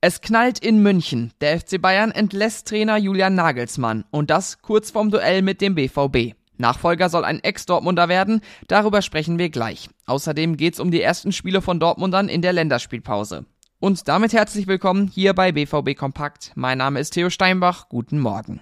[0.00, 1.32] Es knallt in München.
[1.40, 6.36] Der FC Bayern entlässt Trainer Julian Nagelsmann und das kurz vorm Duell mit dem BVB.
[6.56, 9.90] Nachfolger soll ein Ex-Dortmunder werden, darüber sprechen wir gleich.
[10.06, 13.44] Außerdem geht's um die ersten Spiele von Dortmundern in der Länderspielpause.
[13.80, 16.52] Und damit herzlich willkommen hier bei BVB Kompakt.
[16.54, 17.88] Mein Name ist Theo Steinbach.
[17.88, 18.60] Guten Morgen.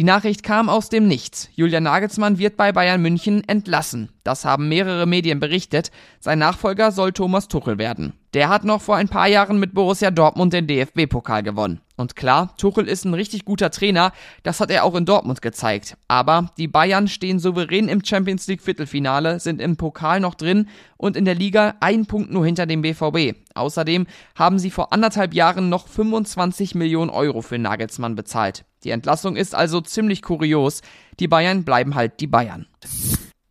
[0.00, 1.50] Die Nachricht kam aus dem Nichts.
[1.56, 4.08] Julian Nagelsmann wird bei Bayern München entlassen.
[4.24, 5.90] Das haben mehrere Medien berichtet.
[6.20, 8.14] Sein Nachfolger soll Thomas Tuchel werden.
[8.32, 11.80] Der hat noch vor ein paar Jahren mit Borussia Dortmund den DFB-Pokal gewonnen.
[11.96, 14.12] Und klar, Tuchel ist ein richtig guter Trainer,
[14.44, 15.96] das hat er auch in Dortmund gezeigt.
[16.06, 21.16] Aber die Bayern stehen souverän im Champions League Viertelfinale, sind im Pokal noch drin und
[21.16, 23.36] in der Liga ein Punkt nur hinter dem BVB.
[23.54, 24.06] Außerdem
[24.36, 28.64] haben sie vor anderthalb Jahren noch 25 Millionen Euro für Nagelsmann bezahlt.
[28.84, 30.82] Die Entlassung ist also ziemlich kurios.
[31.18, 32.66] Die Bayern bleiben halt die Bayern.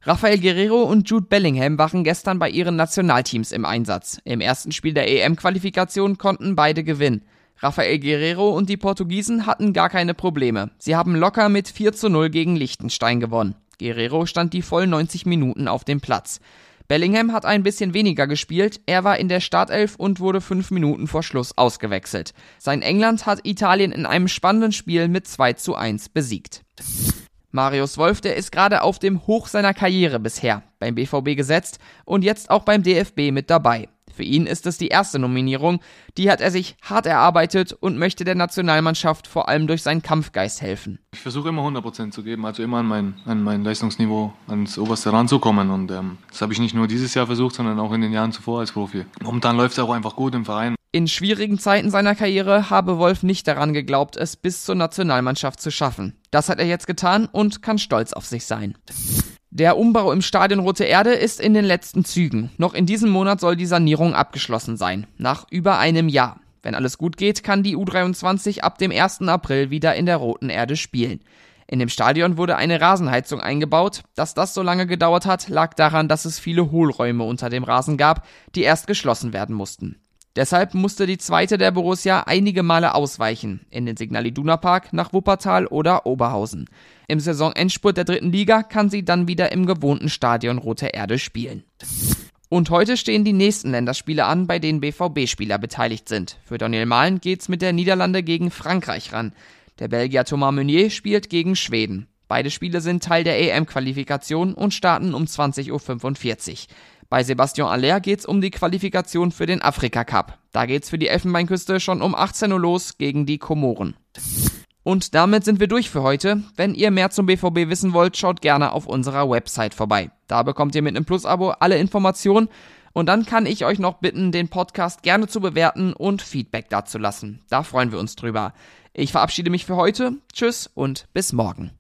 [0.03, 4.21] Rafael Guerrero und Jude Bellingham waren gestern bei ihren Nationalteams im Einsatz.
[4.23, 7.23] Im ersten Spiel der EM-Qualifikation konnten beide gewinnen.
[7.57, 10.71] Rafael Guerrero und die Portugiesen hatten gar keine Probleme.
[10.77, 13.55] Sie haben locker mit 4 zu 0 gegen Liechtenstein gewonnen.
[13.77, 16.39] Guerrero stand die vollen 90 Minuten auf dem Platz.
[16.87, 21.07] Bellingham hat ein bisschen weniger gespielt, er war in der Startelf und wurde fünf Minuten
[21.07, 22.33] vor Schluss ausgewechselt.
[22.57, 26.63] Sein England hat Italien in einem spannenden Spiel mit 2 zu 1 besiegt.
[27.51, 32.23] Marius Wolf, der ist gerade auf dem Hoch seiner Karriere bisher beim BVB gesetzt und
[32.23, 33.89] jetzt auch beim DFB mit dabei.
[34.13, 35.79] Für ihn ist es die erste Nominierung,
[36.17, 40.61] die hat er sich hart erarbeitet und möchte der Nationalmannschaft vor allem durch seinen Kampfgeist
[40.61, 40.99] helfen.
[41.13, 45.11] Ich versuche immer 100% zu geben, also immer an mein, an mein Leistungsniveau, ans oberste
[45.11, 48.11] ranzukommen und ähm, das habe ich nicht nur dieses Jahr versucht, sondern auch in den
[48.11, 49.05] Jahren zuvor als Profi.
[49.23, 50.75] Momentan läuft es auch einfach gut im Verein.
[50.91, 55.69] In schwierigen Zeiten seiner Karriere habe Wolf nicht daran geglaubt, es bis zur Nationalmannschaft zu
[55.69, 56.17] schaffen.
[56.31, 58.75] Das hat er jetzt getan und kann stolz auf sich sein.
[59.51, 62.49] Der Umbau im Stadion Rote Erde ist in den letzten Zügen.
[62.57, 65.05] Noch in diesem Monat soll die Sanierung abgeschlossen sein.
[65.19, 66.39] Nach über einem Jahr.
[66.63, 69.21] Wenn alles gut geht, kann die U23 ab dem 1.
[69.27, 71.19] April wieder in der Roten Erde spielen.
[71.67, 74.01] In dem Stadion wurde eine Rasenheizung eingebaut.
[74.15, 77.95] Dass das so lange gedauert hat, lag daran, dass es viele Hohlräume unter dem Rasen
[77.95, 80.01] gab, die erst geschlossen werden mussten.
[80.39, 85.11] Deshalb musste die zweite der Borussia einige Male ausweichen, in den Signal Iduna Park, nach
[85.11, 86.69] Wuppertal oder Oberhausen.
[87.09, 91.63] Im Saisonendspurt der dritten Liga kann sie dann wieder im gewohnten Stadion Rote Erde spielen.
[92.47, 96.37] Und heute stehen die nächsten Länderspiele an, bei denen BVB-Spieler beteiligt sind.
[96.45, 99.33] Für Daniel Mahlen geht's mit der Niederlande gegen Frankreich ran.
[99.79, 102.07] Der Belgier Thomas Meunier spielt gegen Schweden.
[102.29, 106.57] Beide Spiele sind Teil der EM-Qualifikation und starten um 20.45 Uhr.
[107.09, 110.37] Bei Sebastian Aller geht's um die Qualifikation für den Afrika Cup.
[110.51, 113.95] Da geht's für die Elfenbeinküste schon um 18 Uhr los gegen die Komoren.
[114.83, 116.43] Und damit sind wir durch für heute.
[116.55, 120.11] Wenn ihr mehr zum BVB wissen wollt, schaut gerne auf unserer Website vorbei.
[120.27, 122.47] Da bekommt ihr mit einem Plus-Abo alle Informationen.
[122.93, 127.41] Und dann kann ich euch noch bitten, den Podcast gerne zu bewerten und Feedback dazulassen.
[127.49, 128.53] Da freuen wir uns drüber.
[128.93, 130.13] Ich verabschiede mich für heute.
[130.31, 131.71] Tschüss und bis morgen.